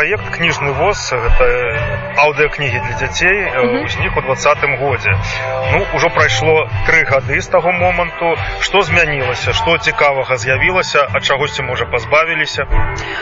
Праект 0.00 0.30
кніжны 0.32 0.72
воз 0.80 0.96
гэта 1.12 1.46
аўдыокнігі 2.24 2.78
для 2.86 2.94
дзяцей 3.04 3.36
узнік 3.84 4.16
у 4.16 4.22
двадцатым 4.24 4.80
годзе 4.80 5.12
ну 5.76 5.84
ўжо 5.92 6.08
прайшло 6.08 6.64
тры 6.88 7.04
гады 7.04 7.36
з 7.44 7.52
таго 7.52 7.68
моманту 7.76 8.32
што 8.64 8.80
змянілася 8.80 9.52
што 9.52 9.76
цікавага 9.76 10.40
з'явілася? 10.40 11.04
Ад 11.12 11.24
чагосьці 11.24 11.62
можа 11.62 11.84
пазбавіліся? 11.84 12.64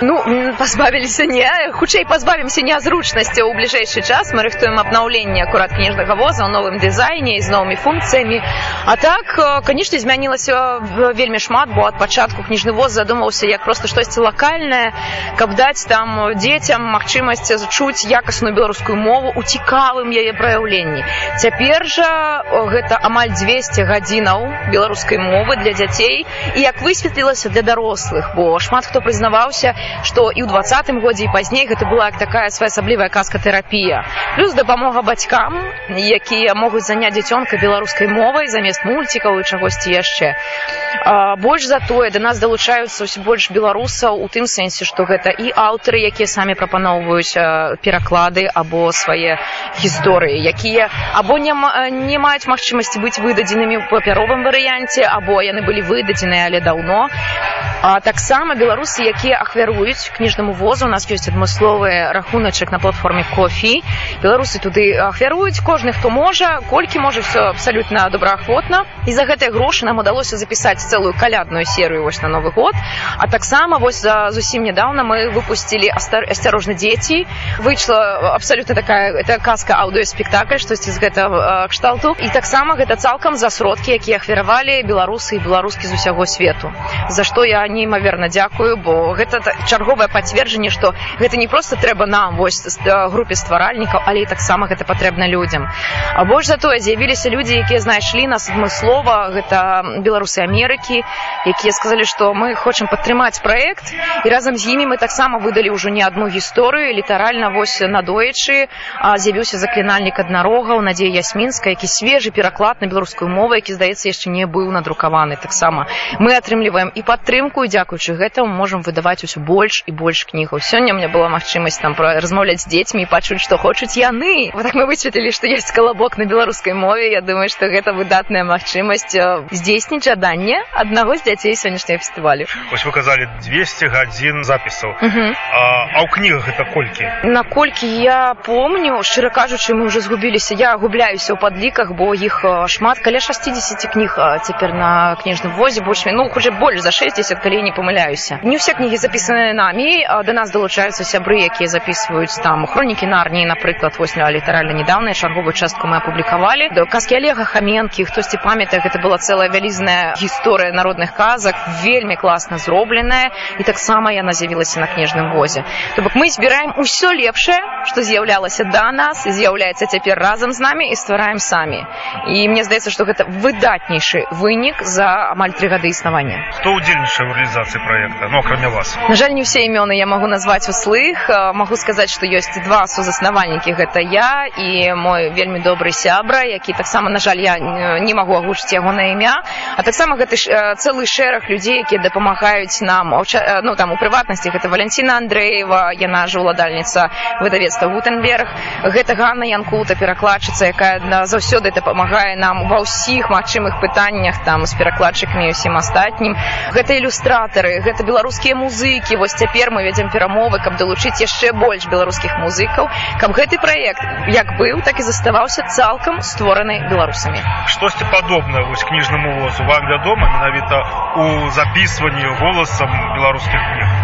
Ну, 0.03 0.15
пазбавіліся 0.59 1.25
не, 1.27 1.51
хутчэй 1.75 2.05
пазбавімся 2.07 2.63
нязручнасці 2.63 3.43
ў 3.43 3.51
бліжэйшы 3.59 4.03
час. 4.07 4.31
Мы 4.33 4.47
рыхтуем 4.47 4.79
абнаўленне 4.79 5.43
акурат 5.43 5.75
кніжнага 5.75 6.15
воза 6.15 6.47
ў 6.47 6.51
новым 6.55 6.79
дызайне 6.79 7.41
з 7.43 7.51
новымі 7.51 7.75
функцыямі. 7.75 8.39
А 8.87 8.97
так, 8.97 9.35
э, 9.39 9.67
канешне, 9.67 9.99
змянілася 9.99 10.79
вельмі 11.15 11.39
шмат, 11.39 11.75
бо 11.75 11.89
ад 11.91 11.99
пачатку 11.99 12.47
кніжны 12.47 12.73
воз 12.73 12.93
задумаўся 12.93 13.47
як 13.51 13.65
проста 13.65 13.89
штосьці 13.89 14.21
лакальнае, 14.21 14.93
каб 15.37 15.55
даць 15.55 15.85
там 15.89 16.35
дзецям 16.69 16.85
магчымасць 16.93 17.49
чуць 17.73 18.05
якасную 18.05 18.53
беларускую 18.53 18.97
мову 19.01 19.33
у 19.41 19.43
цікавым 19.43 20.13
яе 20.13 20.33
праяўленні. 20.37 21.01
Цяпер 21.41 21.87
жа 21.89 22.09
гэта 22.45 22.99
амаль 23.09 23.33
200 23.33 23.89
гадзінаў 23.89 24.45
беларускай 24.69 25.17
мовы 25.17 25.57
для 25.57 25.73
дзяцей 25.73 26.27
і 26.29 26.61
як 26.61 26.83
высветлілася 26.85 27.49
для 27.49 27.63
дарослых, 27.63 28.37
бо 28.37 28.59
шмат 28.61 28.85
хто 28.85 29.01
прызнаваўся, 29.01 29.73
што 30.05 30.29
і 30.29 30.45
ў 30.45 30.47
двадцатым 30.53 31.01
годзе 31.01 31.25
і 31.25 31.33
пазней 31.33 31.65
гэта 31.65 31.89
была 31.89 32.13
як 32.13 32.21
такая 32.21 32.53
своеасаблівая 32.53 33.09
казкатэрапія. 33.09 34.05
Плюс 34.37 34.53
дапамога 34.53 35.01
бацькам, 35.01 35.57
якія 35.89 36.53
могуць 36.53 36.85
заняць 36.85 37.17
дзіцёнка 37.17 37.57
беларускай 37.57 38.13
мовай 38.13 38.53
замест 38.53 38.85
мульцікаў 38.85 39.41
і 39.41 39.49
чагосьці 39.49 39.89
яшчэ. 39.97 40.37
Больш 41.41 41.65
за 41.65 41.81
тое 41.81 42.13
да 42.13 42.21
нас 42.21 42.37
далучаюцца 42.45 43.09
ўсё 43.09 43.25
больш 43.25 43.49
беларусаў 43.49 44.21
у 44.21 44.29
тым 44.29 44.45
сэнсе, 44.45 44.85
што 44.85 45.09
гэта 45.09 45.33
і 45.33 45.49
аўтары, 45.57 46.05
якія 46.13 46.29
самі 46.29 46.58
прапаноўваюць 46.59 47.79
пераклады 47.85 48.49
або 48.53 48.91
свае 48.93 49.39
гісторыі, 49.81 50.43
якія 50.43 50.91
або 51.15 51.39
не, 51.39 51.55
не 51.91 52.19
маюць 52.19 52.47
магчымасці 52.51 53.01
быць 53.01 53.19
выдадзенымі 53.23 53.79
ў 53.79 53.85
папяровым 53.91 54.43
варыянце, 54.45 55.07
або 55.07 55.41
яны 55.43 55.63
былі 55.63 55.83
выдадзеныя, 55.87 56.51
але 56.51 56.61
даўно. 56.61 57.09
А 57.81 58.01
таксама 58.01 58.55
беларусы, 58.59 59.07
якія 59.07 59.39
ахвяруюць 59.39 60.11
кніжнаму 60.17 60.53
возу, 60.53 60.87
у 60.87 60.91
нас 60.91 61.07
ёсць 61.07 61.31
адмысловы 61.31 62.11
рахуначак 62.11 62.73
на 62.75 62.79
платформе 62.83 63.23
кофі. 63.23 63.85
Беларусы 64.23 64.59
туды 64.59 64.99
ахвяруюць 64.99 65.63
кожны, 65.63 65.93
хто 65.95 66.11
можа, 66.11 66.59
колькі 66.71 66.99
можа 66.99 67.23
все 67.23 67.55
абсалютна 67.55 68.09
добраахвотна. 68.11 68.83
І 69.07 69.15
за 69.15 69.31
гэтыя 69.31 69.55
грошы 69.55 69.87
нам 69.87 70.03
удалося 70.03 70.37
запісаць 70.37 70.83
цэлую 70.83 71.15
калядную 71.15 71.65
серыю 71.65 72.03
вось 72.03 72.21
на 72.23 72.29
новы 72.29 72.51
год. 72.51 72.75
А 73.17 73.29
таксама 73.31 73.79
вось 73.79 74.03
за 74.03 74.31
зусім 74.35 74.67
нядаўна 74.67 75.07
мы 75.07 75.31
выпусцілі 75.31 75.95
«Астар- 75.95 76.27
асцярожна 76.49 76.73
дзеці. 76.75 77.27
Выйшла 77.61 78.33
абсалютна 78.33 78.75
такая 78.75 79.13
это 79.13 79.39
казка 79.39 79.77
аўдыёспектакль, 79.85 80.57
штосьці 80.57 80.91
з 80.91 80.99
гэтага 80.99 81.37
э, 81.37 81.69
кшталту. 81.69 82.17
І 82.17 82.29
таксама 82.33 82.75
гэта 82.77 82.97
цалкам 82.97 83.37
за 83.37 83.51
сродкі, 83.51 83.93
якія 83.93 84.17
ахвяравалі 84.17 84.81
беларусы 84.89 85.37
і 85.37 85.45
беларускі 85.45 85.87
з 85.87 85.93
усяго 85.93 86.25
свету. 86.25 86.73
За 87.13 87.25
што 87.25 87.45
я 87.45 87.69
неймаверна 87.69 88.29
дзякую, 88.29 88.77
бо 88.81 89.13
гэта 89.13 89.45
та- 89.45 89.57
чарговае 89.69 90.09
пацверджанне, 90.09 90.71
што 90.71 90.95
гэта 91.21 91.37
не 91.37 91.49
проста 91.49 91.77
трэба 91.77 92.07
нам 92.07 92.37
вось 92.37 92.65
э, 92.65 93.09
групе 93.13 93.37
стваральнікаў, 93.37 94.01
але 94.07 94.25
таксама 94.25 94.69
гэта 94.73 94.89
патрэбна 94.89 95.29
людзям. 95.29 95.69
А 96.17 96.25
больш 96.25 96.47
за 96.47 96.57
тое 96.57 96.81
з'явіліся 96.81 97.29
людзі, 97.29 97.61
якія 97.61 97.81
знайшлі 97.81 98.25
нас 98.27 98.49
адмыслова, 98.49 99.37
гэта 99.37 100.01
беларусы 100.01 100.41
Амерыкі, 100.49 101.05
якія 101.45 101.73
сказалі, 101.77 102.09
што 102.09 102.33
мы 102.33 102.55
хочам 102.55 102.89
падтрымаць 102.89 103.41
праект 103.45 103.93
і 104.25 104.29
разам 104.33 104.57
з 104.57 104.73
імі 104.73 104.95
мы 104.95 104.97
таксама 104.97 105.39
выдалі 105.39 105.77
ўжо 105.77 105.91
не 105.93 106.01
адну 106.01 106.29
гісторыю, 106.39 106.95
літаральна 106.95 107.51
вось 107.51 107.81
надоечы 107.83 108.69
з'явіўся 109.19 109.59
заклінальнік 109.59 110.19
аднарогаў 110.23 110.81
Надзея 110.87 111.11
Ясмінска, 111.19 111.71
які 111.75 111.87
свежы 111.91 112.31
пераклад 112.31 112.79
на 112.81 112.87
беларускую 112.87 113.29
мову, 113.29 113.55
які 113.59 113.75
здаецца 113.75 114.09
яшчэ 114.09 114.31
не 114.31 114.47
быў 114.47 114.71
надрукаваны 114.71 115.37
таксама. 115.37 115.87
Мы 116.23 116.39
атрымліваем 116.39 116.93
і 116.95 117.03
падтрымку 117.03 117.65
і 117.65 117.69
дзякуючы 117.69 118.15
гэтаму 118.15 118.49
можам 118.55 118.83
выдаваць 118.87 119.25
усё 119.27 119.41
больш 119.43 119.83
і 119.87 119.93
больш 119.93 120.25
кнігаў. 120.31 120.61
Сёння 120.63 120.95
меня 120.95 121.09
была 121.09 121.29
магчымасць 121.29 121.81
там 121.83 121.95
пра- 121.99 122.21
размаўляць 122.21 122.63
з 122.63 122.69
дзецьмі 122.71 123.03
і 123.03 123.11
пачуць, 123.11 123.41
што 123.43 123.59
хочуць 123.59 123.97
яны. 123.99 124.51
Вот 124.55 124.63
так 124.63 124.75
мы 124.75 124.87
высветлілі, 124.87 125.33
што 125.35 125.47
ёсць 125.51 125.73
калабок 125.75 126.19
на 126.19 126.25
беларускай 126.25 126.73
мове. 126.75 127.11
Я 127.11 127.21
думаю, 127.21 127.49
што 127.49 127.67
гэта 127.67 127.93
выдатная 127.93 128.45
магчымасць 128.45 129.11
здзейсніць 129.51 130.05
жаданне 130.05 130.63
аднаго 130.75 131.17
з 131.17 131.23
дзяцей 131.25 131.57
сённяшняга 131.57 131.99
фестывалю. 131.99 132.47
вось 132.71 132.85
вы 132.87 132.93
казалі 132.93 133.27
200 133.43 133.89
гадзін 133.89 134.45
запісаў 134.45 134.95
а, 135.01 135.99
а 135.99 136.03
ў 136.05 136.09
кнігах 136.29 136.45
гэта 136.47 136.65
колькі 136.73 137.05
Наколькі 137.25 137.87
я 137.87 138.35
помню, 138.35 139.03
шчыра 139.03 139.31
кажучы, 139.31 139.75
мы 139.75 139.89
ўжо 139.89 140.01
згубіліся. 140.01 140.55
Я 140.55 140.77
губляюся 140.77 141.33
ў 141.35 141.41
падліках, 141.41 141.93
бо 141.93 142.13
іх 142.15 142.45
э, 142.45 142.69
шмат, 142.69 142.99
каля 142.99 143.21
60 143.21 143.93
кніг 143.93 144.19
цяпер 144.45 144.75
на 144.75 145.17
кніжным 145.23 145.57
возе 145.57 145.81
больш 145.81 146.05
ну 146.07 146.29
хутчэй 146.29 146.53
больш 146.53 146.81
за 146.81 146.91
60, 146.91 147.39
калі 147.41 147.63
не 147.63 147.73
памыляюся. 147.73 148.41
Не 148.43 148.57
ўсе 148.57 148.75
кнігі 148.75 148.97
запісаныя 148.97 149.53
намі, 149.55 150.05
а 150.05 150.23
да 150.23 150.33
нас 150.33 150.51
далучаюцца 150.51 151.05
сябры, 151.05 151.41
якія 151.49 151.69
записываюць 151.69 152.37
там 152.43 152.67
хронікі 152.67 153.07
нарніі, 153.07 153.49
напрыклад, 153.49 153.97
вось 153.99 154.17
на 154.17 154.31
літаральна 154.31 154.73
нядаўна 154.73 155.15
чарговую 155.15 155.53
частку 155.53 155.89
мы 155.89 155.99
апублікавалі. 155.99 156.71
Да, 156.75 156.85
казкі 156.85 157.17
Олега 157.17 157.45
Хаменкі, 157.45 158.05
хтосьці 158.05 158.39
памятае, 158.45 158.81
гэта 158.85 159.01
была 159.01 159.19
цэлая 159.19 159.49
вялізная 159.49 160.15
гісторыя 160.21 160.73
народных 160.73 161.15
казак, 161.17 161.57
вельмі 161.83 162.17
класна 162.17 162.59
зробленая 162.59 163.31
і 163.59 163.63
таксама 163.63 164.13
яна 164.13 164.33
з'явілася 164.33 164.81
на 164.81 164.87
кніжным 164.87 165.33
возе. 165.33 165.65
То 165.97 166.03
мы 166.15 166.31
збіраем 166.31 166.73
усё 166.77 167.13
лепшае, 167.13 167.61
што 167.89 168.05
з'яўлялася 168.05 168.65
да 168.69 168.93
нас 168.93 169.27
і 169.27 169.33
з'яўляецца 169.33 169.89
цяпер 169.89 170.19
разам 170.19 170.53
з 170.53 170.61
намі 170.61 170.89
і 170.93 170.97
ствараем 170.97 171.39
самі. 171.39 171.85
І 172.29 172.49
мне 172.49 172.65
здаецца, 172.65 172.91
што 172.93 173.09
гэта 173.09 173.25
выдатнейшы 173.25 174.29
вынік 174.31 174.83
за 174.85 175.33
амаль 175.33 175.57
тры 175.57 175.73
гады 175.73 175.89
існавання. 175.89 176.53
хто 176.61 176.77
ўдзельнічае 176.77 177.25
ў 177.25 177.33
рэалізацыі 177.33 177.81
праекта 177.85 178.29
ну 178.29 178.39
акрамя 178.39 178.69
вас 178.69 178.99
На 179.09 179.15
жаль, 179.15 179.33
не 179.33 179.43
ўсе 179.43 179.65
імёны 179.65 179.97
я 179.97 180.07
магу 180.07 180.27
назваць 180.27 180.69
услых. 180.69 181.31
Э, 181.31 181.53
Магу 181.53 181.77
сказаць, 181.77 182.11
што 182.13 182.27
ёсць 182.27 182.53
два 182.65 182.87
сузаснавальнікі 182.87 183.73
гэта 183.73 184.01
я 184.01 184.47
і 184.47 184.93
мой 184.95 185.31
вельмі 185.31 185.61
добры 185.61 185.93
сябра, 185.93 186.43
які 186.45 186.73
таксама 186.73 187.11
на 187.11 187.19
жаль 187.19 187.41
я 187.41 187.57
э, 187.57 188.01
не 188.05 188.15
магу 188.15 188.37
агучыць 188.37 188.73
яго 188.73 188.93
на 188.93 189.13
імя. 189.13 189.43
А 189.77 189.83
таксама 189.83 190.17
гэты 190.17 190.37
э, 190.37 190.75
цэлы 190.77 191.07
шэраг 191.07 191.49
людзей, 191.49 191.81
якія 191.81 192.03
дапамагаюць 192.03 192.81
нам 192.83 193.15
ну 193.63 193.77
там 193.77 193.93
у 193.93 193.97
прыватнасці 193.97 194.51
гэта 194.51 194.69
Валянціна 194.69 195.17
Андрэева, 195.17 195.93
яна 195.97 196.27
ж 196.27 196.41
уладальніца 196.41 197.11
выдавецтва 197.79 197.89
Гутенберг. 197.89 198.49
Гэта 198.85 199.15
Ганна 199.15 199.45
Янкута, 199.45 199.95
перакладчыца, 199.95 200.67
якая 200.67 201.01
заўсёды 201.27 201.71
дапамагае 201.73 202.37
нам 202.37 202.69
ва 202.69 202.83
ўсіх 202.83 203.31
магчымых 203.31 203.81
пытаннях 203.81 204.45
там 204.45 204.67
з 204.67 204.75
перакладчыкамі 204.75 205.51
ўсім 205.51 205.77
астатнім. 205.77 206.37
Гэта 206.75 206.99
ілюстратары, 206.99 207.81
гэта 207.83 208.05
беларускія 208.05 208.55
музыкі. 208.57 209.17
Вось 209.17 209.35
цяпер 209.35 209.71
мы 209.71 209.85
вядзем 209.85 210.11
перамовы, 210.11 210.59
каб 210.63 210.77
далучыць 210.77 211.21
яшчэ 211.21 211.53
больш 211.53 211.87
беларускіх 211.87 212.39
музыкаў, 212.39 212.91
каб 213.21 213.31
гэты 213.33 213.59
праект 213.59 214.03
як 214.29 214.59
быў, 214.59 214.83
так 214.83 214.99
і 214.99 215.03
заставаўся 215.03 215.67
цалкам 215.69 216.23
створаны 216.23 216.89
беларусамі. 216.89 217.43
штосьці 217.67 218.05
падобнае 218.11 218.65
вось 218.69 218.85
кніжнаму 218.85 219.43
возу 219.43 219.65
вам 219.65 219.83
вядома 219.87 220.25
менавіта 220.27 220.83
у 221.17 221.51
записыванні 221.51 222.27
голасам 222.41 222.91
беларускіх 223.15 223.61
кніг 223.61 223.98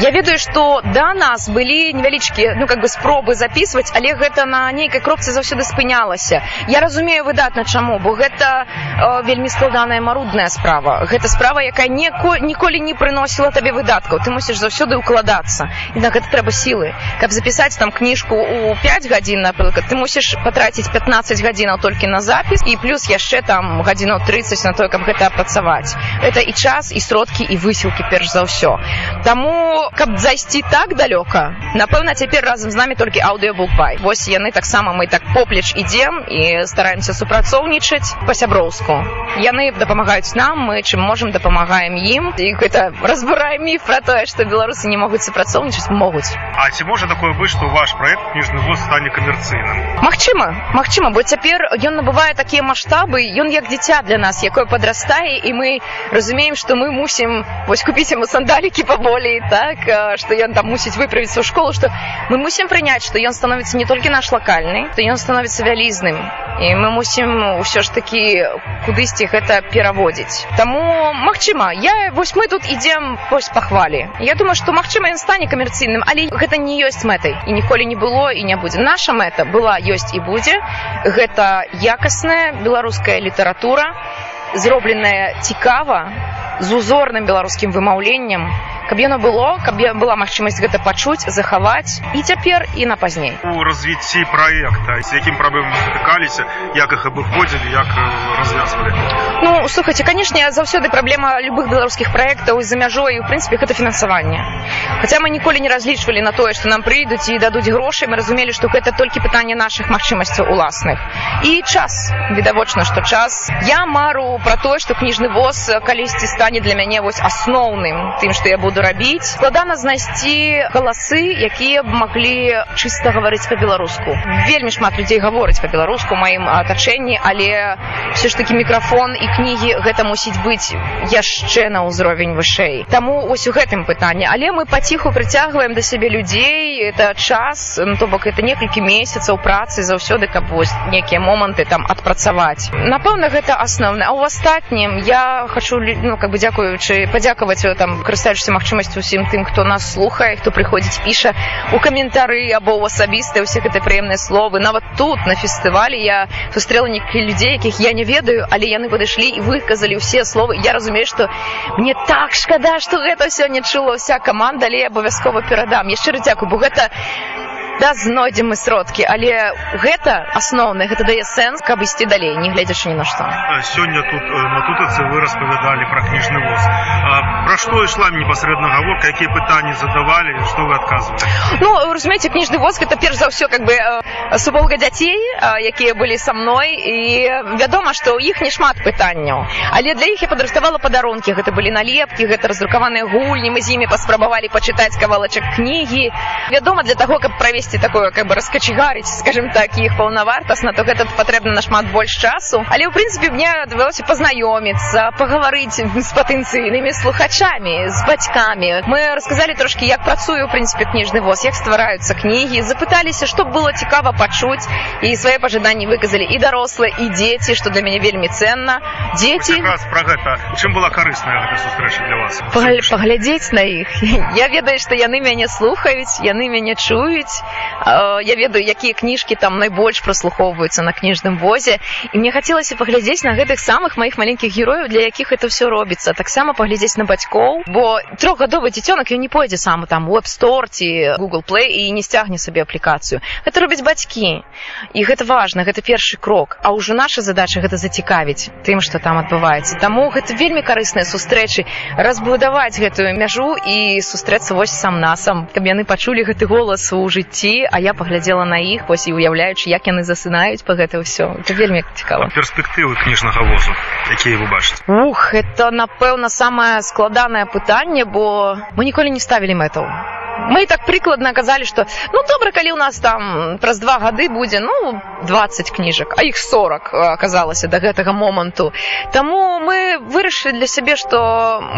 Я 0.00 0.10
ведаю, 0.10 0.38
што 0.38 0.80
да 0.82 1.12
нас 1.14 1.48
былі 1.48 1.92
невялічкія 1.92 2.54
ну 2.56 2.66
как 2.66 2.80
бы 2.80 2.88
спробы 2.88 3.34
записываць, 3.34 3.92
але 3.94 4.14
гэта 4.18 4.46
на 4.46 4.72
нейкай 4.72 5.00
кропцы 5.00 5.30
заўсёды 5.30 5.62
спынялася. 5.62 6.42
Я 6.66 6.80
разумею 6.80 7.24
выдатна 7.24 7.64
чаму, 7.64 7.98
бо 7.98 8.16
гэта 8.16 8.66
э, 8.66 9.22
вельмі 9.22 9.48
складаная 9.48 10.00
марудная 10.00 10.48
справа. 10.48 11.04
Гэта 11.06 11.28
справа, 11.28 11.62
якая 11.62 11.88
неко, 11.88 12.36
ніколі 12.36 12.80
не 12.80 12.94
прыносіла 12.94 13.50
табе 13.50 13.72
выдаткаў. 13.72 14.18
Ты 14.24 14.32
мусіш 14.32 14.58
заўсёды 14.58 14.96
ўкладацца. 14.98 15.68
І 15.94 16.00
на 16.00 16.10
гэта 16.10 16.26
трэба 16.32 16.50
сілы. 16.50 16.94
Каб 17.20 17.30
запісаць 17.30 17.76
там 17.76 17.92
кніжку 17.92 18.34
у 18.34 18.74
5 18.82 19.06
гадзін, 19.06 19.42
напрыклад, 19.42 19.86
ты 19.86 19.94
мусіш 19.94 20.34
патраціць 20.44 20.88
15 20.88 21.42
гадзінаў 21.42 21.78
толькі 21.78 22.06
на 22.08 22.20
запіс 22.20 22.64
і 22.66 22.76
плюс 22.76 23.08
яшчэ 23.08 23.42
там 23.46 23.82
гадзінаў 23.82 24.24
30 24.26 24.64
на 24.64 24.72
тое, 24.72 24.88
каб 24.88 25.06
гэта 25.06 25.30
апрацаваць. 25.30 25.94
Это 26.22 26.40
і 26.40 26.52
час, 26.52 26.92
і 26.92 27.00
сродкі, 27.00 27.44
і 27.44 27.56
высілкі 27.56 28.02
перш 28.10 28.32
за 28.32 28.42
ўсё. 28.42 28.80
Таму 29.24 29.31
Таму 29.32 29.88
каб 29.96 30.18
зайсці 30.20 30.60
так 30.70 30.92
далёка 30.92 31.56
напэўна 31.72 32.12
цяпер 32.14 32.44
разам 32.44 32.70
з 32.70 32.76
намі 32.76 32.94
толькі 33.00 33.24
аўдыобукбай 33.24 33.96
вось 34.04 34.28
яны 34.28 34.52
таксама 34.52 34.92
мы 34.92 35.06
так 35.08 35.24
поплеч 35.32 35.72
ідзем 35.72 36.20
і 36.28 36.66
стараемся 36.68 37.16
супрацоўнічаць 37.16 38.12
па-сяброўску 38.28 38.92
яны 39.40 39.72
дапамагаюць 39.72 40.36
нам 40.36 40.68
мы 40.68 40.82
чым 40.84 41.00
можам 41.00 41.32
дапамагаем 41.32 41.96
ім 41.96 42.28
і 42.36 42.48
гэта 42.60 42.92
разбураем 43.00 43.64
міф 43.64 43.88
пра 43.88 44.00
тое 44.04 44.26
што 44.28 44.44
беларусы 44.44 44.92
не 44.92 45.00
могуць 45.00 45.24
супрацоўнічаць 45.24 45.88
могуць 45.88 46.28
А 46.52 46.68
ці 46.68 46.84
можа 46.84 47.08
такое 47.08 47.32
быць 47.32 47.56
што 47.56 47.72
ваш 47.72 47.96
праект 47.96 48.20
кніжны 48.36 48.60
воз 48.68 48.84
стане 48.84 49.08
камерцыйным 49.16 50.04
Магчыма 50.04 50.52
Магчыма 50.76 51.08
бо 51.16 51.24
цяпер 51.24 51.72
ён 51.80 52.04
набывае 52.04 52.36
такія 52.36 52.60
маштабы 52.68 53.24
ён 53.40 53.48
як 53.48 53.72
дзіця 53.72 54.02
для 54.04 54.20
нас 54.20 54.44
якое 54.44 54.68
падрастае 54.68 55.40
і 55.40 55.56
мы 55.56 55.80
разумеем 56.12 56.54
што 56.54 56.76
мы 56.76 56.92
мусім 56.92 57.40
вось 57.64 57.82
купіць 57.88 58.12
яму 58.12 58.28
сандалікі 58.28 58.84
паболей 59.22 59.40
так 59.50 60.18
што 60.18 60.34
ён 60.34 60.54
там 60.54 60.66
мусіць 60.66 60.96
выправіць 60.96 61.30
сваю 61.30 61.44
школу 61.44 61.72
што 61.72 61.88
мы 62.30 62.38
мусім 62.38 62.68
прыняць 62.68 63.06
што 63.06 63.18
ён 63.18 63.32
становіцца 63.32 63.78
не 63.78 63.84
толькі 63.86 64.10
наш 64.10 64.32
лакальны 64.32 64.90
то 64.96 65.02
ён 65.02 65.16
становіцца 65.16 65.62
вялізным 65.62 66.18
і 66.62 66.74
мы 66.74 66.90
мусім 66.90 67.60
ўсё 67.62 67.82
ж 67.82 67.92
такі 67.94 68.22
кудысьці 68.86 69.26
гэта 69.30 69.62
пераводзіць 69.70 70.46
Таму 70.56 70.82
Магчыма 71.22 71.72
я 71.72 72.10
вось 72.12 72.34
мы 72.34 72.48
тут 72.48 72.66
ідзем 72.66 73.18
вось 73.30 73.48
пахвалі 73.48 74.08
Я 74.20 74.34
думаю 74.34 74.54
што 74.54 74.72
магчыма 74.72 75.14
ён 75.14 75.18
стане 75.18 75.46
камерцыйным 75.46 76.02
але 76.06 76.26
гэта 76.28 76.58
не 76.58 76.82
ёсць 76.82 77.04
мэтай. 77.04 77.34
І 77.46 77.52
ніколі 77.52 77.86
не 77.86 77.96
было 77.96 78.32
і 78.32 78.42
не 78.42 78.56
будзе 78.56 78.82
наша 78.82 79.12
мэта 79.12 79.44
была 79.44 79.78
ёсць 79.78 80.14
і 80.14 80.20
будзе 80.20 80.58
гэта 81.06 81.64
якасная 81.72 82.52
беларуская 82.62 83.20
літаратура 83.20 83.94
зробленая 84.54 85.40
цікава 85.40 86.10
з 86.60 86.74
узорным 86.74 87.24
беларускім 87.24 87.72
вымаўленнем 87.72 88.50
каб 88.92 89.00
яно 89.00 89.16
было 89.16 89.56
каб 89.64 89.80
я 89.80 89.94
была 89.96 90.20
магчымасць 90.20 90.60
гэта 90.60 90.76
пачуць 90.84 91.24
захаваць 91.24 92.04
і 92.12 92.20
цяпер 92.20 92.68
і 92.76 92.84
на 92.84 92.96
пазней. 93.00 93.32
У 93.40 93.64
развіцці 93.64 94.20
праекта 94.28 95.00
з 95.00 95.16
якім 95.16 95.38
праблемам 95.40 95.72
стыкаліся 95.72 96.44
як 96.76 96.92
іх 96.92 97.06
абыходзілі 97.08 97.72
як 97.72 97.88
развязвалі? 98.36 98.92
Ну 99.48 99.68
слухайте 99.68 100.04
канешне 100.04 100.44
заўсёды 100.52 100.92
праблема 100.92 101.40
любых 101.40 101.72
беларускіх 101.72 102.12
праектаў 102.12 102.60
з-за 102.60 102.76
мяжой 102.76 103.16
у 103.16 103.24
прынцыпе 103.24 103.56
гэта 103.56 103.72
фінансаванне. 103.72 104.44
Хаця 105.00 105.24
мы 105.24 105.32
ніколі 105.32 105.64
не 105.64 105.72
разлічвалі 105.72 106.20
на 106.20 106.36
тое 106.36 106.52
што 106.52 106.68
нам 106.68 106.84
прыйдуць 106.84 107.32
і 107.32 107.40
дадуць 107.40 107.72
грошы 107.72 108.12
мы 108.12 108.20
разумелі 108.20 108.52
што 108.52 108.68
гэта 108.68 108.92
толькі 108.92 109.24
пытанне 109.24 109.56
нашых 109.56 109.88
магчымасцяў 109.88 110.52
уласных. 110.52 111.00
І 111.48 111.64
час. 111.64 112.12
Відавочна 112.36 112.84
што 112.84 113.00
час. 113.00 113.48
Я 113.64 113.86
мару 113.88 114.36
пра 114.44 114.60
тое 114.60 114.76
што 114.84 114.92
кніжны 114.92 115.32
воз 115.32 115.72
калісьці 115.80 116.28
стане 116.28 116.60
для 116.60 116.76
мяне 116.76 117.00
вось 117.00 117.24
асноўным 117.24 118.20
тым 118.20 118.36
што 118.36 118.52
я 118.52 118.60
буду 118.60 118.81
рабіць 118.82 119.24
складана 119.24 119.76
знайсці 119.76 120.66
галасы 120.74 121.22
якія 121.48 121.82
б 121.82 121.90
маглі 122.02 122.66
чыста 122.74 123.14
гаварыць 123.14 123.46
па-беларуску. 123.46 124.16
Вельмі 124.50 124.70
шмат 124.74 124.98
людзей 124.98 125.22
гаворыць 125.22 125.62
па-беларуску 125.62 126.18
маім 126.18 126.48
атачэнні 126.50 127.18
але 127.22 127.78
все 128.14 128.28
ж 128.28 128.36
таки 128.36 128.54
мікрафон 128.54 129.14
і 129.14 129.26
кнігі 129.36 129.70
гэта 129.86 130.04
мусіць 130.04 130.38
быць 130.42 130.74
яшчэ 131.10 131.68
на 131.70 131.86
ўзровень 131.86 132.34
вышэй. 132.34 132.84
Таму 132.90 133.22
ось 133.30 133.46
у 133.46 133.54
гэтым 133.54 133.86
пытанне 133.86 134.26
але 134.26 134.50
мы 134.50 134.66
паціху 134.66 135.12
прыцягваем 135.12 135.74
да 135.74 135.82
сябе 135.82 136.08
людзей. 136.08 136.82
Это 136.82 137.14
час 137.14 137.78
то 137.98 138.06
бок 138.06 138.26
это 138.26 138.42
некалькі 138.42 138.82
месяцаў 138.82 139.38
працы 139.38 139.82
заўсёды 139.82 140.26
каб 140.26 140.50
вось 140.50 140.74
некія 140.90 141.20
моманты 141.20 141.64
там 141.64 141.86
адпрацаваць. 141.88 142.70
Напэўна 142.72 143.30
гэта 143.30 143.54
асноўна 143.54 144.10
а 144.10 144.12
у 144.12 144.22
астатнім 144.22 144.98
я 145.06 145.46
хочу 145.48 145.78
ну 145.78 146.16
как 146.16 146.30
бы 146.30 146.38
дзякуючы 146.38 147.06
падзякаваць 147.12 147.62
там 147.78 148.02
карыстаючыся 148.02 148.52
магчымасць 148.62 148.94
усім 148.96 149.26
тым 149.26 149.42
хто 149.44 149.64
нас 149.66 149.82
слухае 149.92 150.36
хто 150.38 150.54
прыходзіць 150.54 151.02
піша 151.02 151.34
у 151.74 151.80
каментары 151.82 152.46
або 152.54 152.78
ў 152.78 152.86
асабістыя 152.86 153.42
ўсе 153.42 153.58
гэты 153.58 153.82
прыемныя 153.82 154.14
словы. 154.22 154.62
Нават 154.62 154.86
тут 154.94 155.18
на 155.26 155.34
фестывалі 155.34 155.98
я 155.98 156.30
сустрэла 156.54 156.86
некалькі 156.86 157.26
людзей 157.26 157.58
якіх 157.58 157.82
я 157.82 157.90
не 157.90 158.06
ведаю 158.06 158.46
але 158.46 158.70
яны 158.70 158.86
падышлі 158.86 159.26
і 159.34 159.42
выказалі 159.42 159.98
ўсе 159.98 160.22
словы 160.22 160.62
я 160.62 160.78
разумею 160.78 161.10
што 161.10 161.26
мне 161.74 161.98
так 162.06 162.38
шкада 162.38 162.78
што 162.78 163.02
гэта 163.02 163.26
сёння 163.34 163.66
чула 163.66 163.98
ўся 163.98 164.22
каманда 164.22 164.70
але 164.70 164.86
абавязкова 164.86 165.42
перадам 165.50 165.90
я 165.90 165.98
шчыра 165.98 166.22
дзякую 166.22 166.46
бо 166.46 166.62
гэта 166.62 166.86
да 167.80 167.94
знойдзем 167.94 168.52
мы 168.52 168.56
сродкі 168.56 169.04
але 169.08 169.52
гэта 169.82 170.26
асноўна 170.38 170.86
гэта 170.90 171.04
дае 171.04 171.24
сэнс 171.24 171.62
каб 171.66 171.82
ісці 171.82 172.06
далей 172.06 172.36
не 172.36 172.50
гледзячы 172.52 172.92
ні 172.92 172.96
на 173.00 173.04
што. 173.04 173.24
Сёння 173.74 174.02
тут 174.10 174.24
на 174.28 174.60
тутацы 174.68 175.02
вы 175.10 175.20
распавядалі 175.20 175.84
пра 175.90 176.00
кніжны 176.06 176.38
воз. 176.46 176.62
Пра 177.48 177.56
што 177.56 177.82
ішла 177.84 178.10
непасрэдна 178.10 178.68
гаворка 178.68 179.08
якія 179.08 179.28
пытанні 179.32 179.72
задавалі 179.74 180.32
што 180.52 180.60
вы 180.68 180.74
адказвалі 180.76 181.18
ну 181.60 181.92
разумееце 181.92 182.28
кніжны 182.28 182.58
воз 182.58 182.78
гэта 182.78 182.96
перш 183.00 183.16
за 183.16 183.28
ўсё 183.32 183.48
как 183.48 183.64
бы 183.66 183.74
суполга 184.38 184.76
дзяцей 184.76 185.18
якія 185.72 185.94
былі 185.94 186.18
са 186.18 186.32
мной 186.32 186.76
і 186.76 186.96
вядома 187.58 187.94
што 187.94 188.14
ў 188.16 188.30
іх 188.30 188.40
не 188.40 188.50
шмат 188.50 188.78
пытанняў. 188.84 189.46
Але 189.72 189.94
для 189.94 190.06
іх 190.14 190.22
я 190.22 190.28
падраставала 190.28 190.78
падарункі. 190.78 191.34
Гэта 191.34 191.52
былі 191.52 191.70
налепкі 191.70 192.26
гэта 192.26 192.48
раздрукаваныя 192.48 193.06
гульні 193.06 193.50
мы 193.50 193.60
з 193.60 193.74
імі 193.74 193.86
паспрабавалі 193.90 194.48
пачытаць 194.52 194.96
кавалачак 195.00 195.56
кнігі. 195.56 196.10
Вядома 196.52 196.82
для 196.82 196.94
таго 196.94 197.18
каб 197.18 197.38
правесці 197.38 197.61
правесці 197.62 197.78
такое 197.78 198.10
как 198.10 198.26
бы 198.26 198.34
раскачегарыць 198.34 199.06
скажем 199.06 199.50
так 199.50 199.78
іх 199.78 199.96
паўнавартасна 199.96 200.72
то 200.72 200.82
гэта 200.82 201.06
патрэбна 201.16 201.52
нашмат 201.54 201.86
больш 201.92 202.10
часу. 202.18 202.64
Але 202.68 202.88
ў 202.88 202.92
прынцыпе 202.92 203.30
мне 203.30 203.50
давялося 203.70 204.02
пазнаёміцца 204.02 205.14
пагаварыць 205.18 205.78
з 205.78 206.08
патэнцыйнымі 206.14 206.90
слухачамі 206.92 207.88
з 207.88 207.98
бацькамі 208.06 208.82
мы 208.90 209.14
расказалі 209.14 209.54
трошки 209.54 209.86
як 209.86 210.02
працую 210.02 210.48
прынцыпе 210.50 210.90
кніжны 210.90 211.22
воз 211.22 211.44
як 211.44 211.54
ствараюцца 211.54 212.14
кнігі 212.18 212.62
запыталіся 212.66 213.30
што 213.30 213.44
было 213.44 213.72
цікава 213.72 214.12
пачуць 214.12 214.66
і 215.02 215.14
свае 215.14 215.38
пажаданні 215.38 215.86
выказалі 215.86 216.26
і 216.26 216.38
дарослыя 216.42 216.90
і 216.98 217.10
дзеці 217.14 217.54
што 217.54 217.70
для 217.70 217.82
мяне 217.86 218.02
вельмі 218.02 218.28
ценна 218.28 218.80
дзеці 219.14 219.62
пра 219.62 220.02
гэта 220.02 220.30
чым 220.58 220.74
была 220.74 220.90
карысная 220.90 221.54
сустрэча 221.62 222.02
для 222.10 222.16
вас 222.26 222.42
паглядзець 222.90 223.54
на 223.54 223.62
іх 223.62 224.02
я 224.42 224.48
ведаю 224.48 224.78
што 224.82 224.98
яны 224.98 225.22
мяне 225.22 225.46
слухаюць 225.46 226.18
яны 226.26 226.50
мяне 226.50 226.74
чуюць 226.74 227.51
я 228.22 228.34
ведаю 228.38 228.64
якія 228.64 228.94
кніжкі 228.94 229.34
там 229.34 229.58
найбольш 229.58 230.00
праслухоўваюцца 230.00 230.82
на 230.82 230.92
кніжным 230.92 231.38
возе. 231.38 231.78
І 232.12 232.18
мне 232.18 232.32
хацелася 232.32 232.76
паглядзець 232.76 233.24
на 233.24 233.34
гэтых 233.34 233.58
самых 233.58 233.96
маіх 233.98 234.18
маленькіх 234.18 234.54
герояў 234.54 234.88
для 234.88 235.00
якіх 235.10 235.32
это 235.32 235.48
все 235.48 235.66
робіцца. 235.66 236.12
Таксама 236.12 236.54
паглядзець 236.54 236.96
на 236.96 237.04
бацькоў. 237.04 237.62
Бо 237.66 238.00
трохгадовы 238.18 238.70
дзіцёнак 238.70 239.10
ён 239.10 239.20
не 239.20 239.28
пойдзе 239.28 239.56
сам 239.56 239.86
там 239.86 240.06
веб-стор 240.06 240.68
ці 240.68 241.18
google 241.18 241.42
play 241.42 241.66
і 241.66 241.92
не 241.92 242.02
сцягне 242.02 242.38
сабе 242.38 242.62
аплікацыю. 242.62 243.20
Это 243.44 243.60
робяць 243.60 243.82
бацькі. 243.82 244.46
І 244.94 245.04
гэта 245.04 245.26
важна 245.26 245.64
гэта 245.64 245.82
першы 245.82 246.16
крок. 246.16 246.58
А 246.62 246.70
ўжо 246.70 246.94
наша 246.94 247.22
задача 247.22 247.60
гэта 247.60 247.76
зацікавіць 247.76 248.50
тым 248.62 248.80
што 248.80 248.98
там 249.02 249.18
адбываецца. 249.18 249.78
Таму 249.82 250.10
гэта 250.14 250.38
вельмі 250.38 250.62
карысныя 250.62 251.04
сустрэчы. 251.04 251.66
Разбудаваць 251.98 252.78
гэтую 252.78 253.10
мяжу 253.18 253.58
і 253.58 253.98
сустрэцца 254.00 254.54
вось 254.54 254.70
сам 254.70 255.00
насам 255.00 255.48
каб 255.50 255.66
яны 255.66 255.84
пачулі 255.84 256.22
гэты 256.22 256.46
голас 256.46 256.92
у 256.92 257.02
жыцці 257.08 257.41
а 257.70 257.80
я 257.80 257.94
паглядзела 257.94 258.44
на 258.44 258.58
іх 258.62 258.88
вось 258.88 259.06
і 259.10 259.14
уяўляючы 259.18 259.68
як 259.72 259.86
яны 259.90 260.06
засынаюць 260.06 260.62
па 260.62 260.78
гэта 260.78 261.02
ўсё 261.02 261.42
это 261.42 261.54
вельмі 261.58 261.82
цікава 261.94 262.30
перспектывы 262.34 262.94
кніжнага 263.02 263.42
возу 263.50 263.72
якія 264.14 264.38
вы 264.38 264.46
бачыце 264.50 264.82
ух 264.86 265.34
это 265.34 265.70
напэўна 265.70 266.28
самае 266.28 266.82
складанае 266.82 267.46
пытанне 267.46 268.04
бо 268.04 268.56
мы 268.76 268.84
ніколі 268.84 269.10
не 269.10 269.20
ставілі 269.20 269.58
мэтаў 269.58 269.86
мы 270.50 270.66
так 270.66 270.84
прыкладна 270.86 271.32
казалі 271.32 271.64
што 271.64 271.86
ну 272.12 272.22
добра 272.26 272.50
калі 272.52 272.74
ў 272.74 272.78
нас 272.78 272.98
там 272.98 273.58
праз 273.58 273.78
два 273.78 273.98
гады 273.98 274.28
будзе 274.28 274.60
ну 274.60 274.98
20 275.26 275.70
кніжак 275.70 276.14
а 276.18 276.22
іх 276.26 276.36
40 276.36 276.94
аказалася 277.14 277.68
да 277.68 277.78
гэтага 277.78 278.12
моманту 278.12 278.72
Таму 279.12 279.51
мы 279.62 279.98
вырашылі 279.98 280.58
для 280.58 280.66
сябе 280.66 280.96
што 280.96 281.18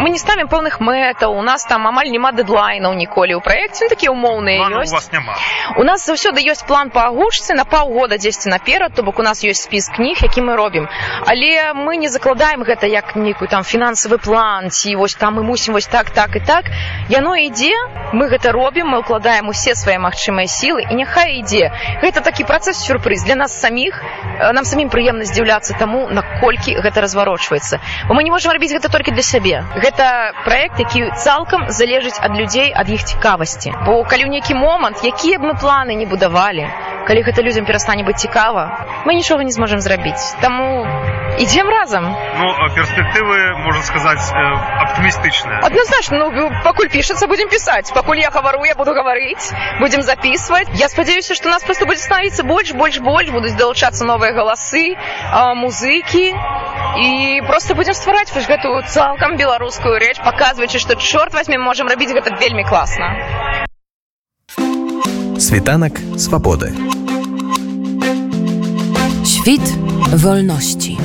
мы 0.01 0.09
не 0.09 0.19
ставім 0.19 0.47
пэўных 0.51 0.79
мэтаў 0.81 1.37
у 1.37 1.41
нас 1.45 1.65
там 1.69 1.87
амаль 1.87 2.09
няма 2.09 2.31
дэдлайнаў 2.35 2.93
ніколі 2.97 3.37
ў 3.37 3.41
праекце 3.45 3.89
такі 3.91 4.09
умоўныя 4.13 4.69
ёсць 4.81 5.11
няма 5.13 5.35
у 5.77 5.85
нас 5.87 6.05
заўсёды 6.05 6.41
ёсць 6.41 6.65
план 6.65 6.89
па 6.89 7.07
агучцы 7.11 7.53
на 7.53 7.65
паўгода 7.65 8.17
дзесьці 8.17 8.49
наперад 8.49 8.95
то 8.95 9.03
бок 9.03 9.19
у 9.19 9.25
нас 9.27 9.43
ёсць 9.45 9.65
спіс 9.69 9.89
кніг 9.95 10.23
які 10.25 10.41
мы 10.41 10.55
робім 10.55 10.89
але 11.25 11.73
мы 11.73 11.97
не 12.01 12.09
закладаем 12.09 12.63
гэта 12.63 12.89
як 12.89 13.15
нейкую 13.15 13.47
там 13.49 13.63
фінансавы 13.63 14.17
план 14.17 14.69
ці 14.69 14.95
вось 14.95 15.15
там 15.15 15.39
мы 15.39 15.43
мусім 15.43 15.73
вось 15.73 15.87
так 15.87 16.09
так 16.09 16.35
і 16.35 16.39
так 16.39 16.71
яно 17.09 17.35
ідзе 17.35 17.73
мы 18.13 18.29
гэта 18.29 18.51
робім 18.51 18.93
мы 18.95 18.99
укладаем 18.99 19.49
усе 19.49 19.75
свае 19.75 19.99
магчымыя 19.99 20.47
сілы 20.47 20.85
і 20.89 20.93
няхай 20.95 21.39
ідзе 21.39 21.71
гэта 22.01 22.21
такі 22.21 22.43
працэс 22.43 22.81
сюрпрыз 22.85 23.23
для 23.23 23.35
нас 23.35 23.53
саміх 23.53 24.01
нам 24.53 24.65
самім 24.65 24.89
прыемна 24.89 25.25
здзіўляцца 25.25 25.77
таму 25.79 26.07
наколькі 26.09 26.79
гэта 26.81 27.01
разварочваецца 27.05 27.74
бо 28.07 28.13
мы 28.13 28.23
не 28.23 28.31
можам 28.31 28.53
рабіць 28.55 28.73
гэта 28.73 28.89
толькі 28.89 29.11
для 29.11 29.25
сябе 29.25 29.63
гэта 29.75 30.33
проект 30.45 30.79
які 30.79 31.11
цалкам 31.15 31.69
залежыць 31.69 32.19
ад 32.19 32.35
людзей 32.37 32.73
ад 32.75 32.89
іх 32.89 33.03
цікавасці 33.03 33.73
бо 33.85 34.03
калі 34.03 34.27
ў 34.27 34.29
нейкі 34.39 34.53
момант 34.59 35.03
якія 35.03 35.39
б 35.39 35.51
мы 35.51 35.53
планы 35.59 35.95
не 35.95 36.05
будавалі 36.05 36.67
калі 37.05 37.19
гэта 37.21 37.45
людзям 37.45 37.65
перастане 37.65 38.03
быць 38.03 38.21
цікава 38.21 39.05
мы 39.05 39.13
нічога 39.13 39.43
не 39.43 39.51
зможам 39.51 39.79
зрабіць 39.79 40.35
таму 40.41 40.85
ідзем 41.39 41.67
разам 41.69 42.15
Ну, 42.37 42.47
перспектывы, 42.75 43.55
можна 43.63 43.81
сказаць, 43.83 44.31
э, 44.31 44.35
аптымістычныя. 44.83 45.59
Однозначно, 45.63 46.29
ну, 46.29 46.51
пакуль 46.63 46.89
пішацца, 46.91 47.27
будем 47.27 47.47
пісаць. 47.47 47.91
Пакуль 47.93 48.19
я 48.19 48.29
гавару, 48.29 48.65
я 48.65 48.75
буду 48.75 48.91
гаварыць, 48.91 49.53
будем 49.79 50.01
записывать. 50.01 50.67
Я 50.73 50.89
спадзяюся, 50.89 51.33
што 51.33 51.49
нас 51.49 51.63
просто 51.63 51.85
будзе 51.85 52.03
становіцца 52.03 52.43
больш, 52.43 52.73
больш, 52.73 52.99
больш, 52.99 53.29
будуць 53.29 53.55
далучацца 53.55 54.03
новыя 54.03 54.33
галасы, 54.33 54.97
музыкі. 55.55 56.35
І 56.95 57.41
просто 57.47 57.75
будем 57.75 57.93
ствараць 57.93 58.31
вось 58.31 58.47
гэтую 58.47 58.81
цалкам 58.87 59.35
беларускую 59.35 59.99
рэч, 59.99 60.23
паказваючы, 60.23 60.79
што 60.79 60.95
чорт 60.95 61.33
возьме, 61.33 61.57
можам 61.59 61.87
рабіць 61.91 62.15
гэта 62.15 62.31
вельмі 62.39 62.63
класна. 62.63 63.11
Світанак 65.39 65.99
свабоды. 66.15 66.71
Świt 69.27 69.65
wolności. 70.23 70.95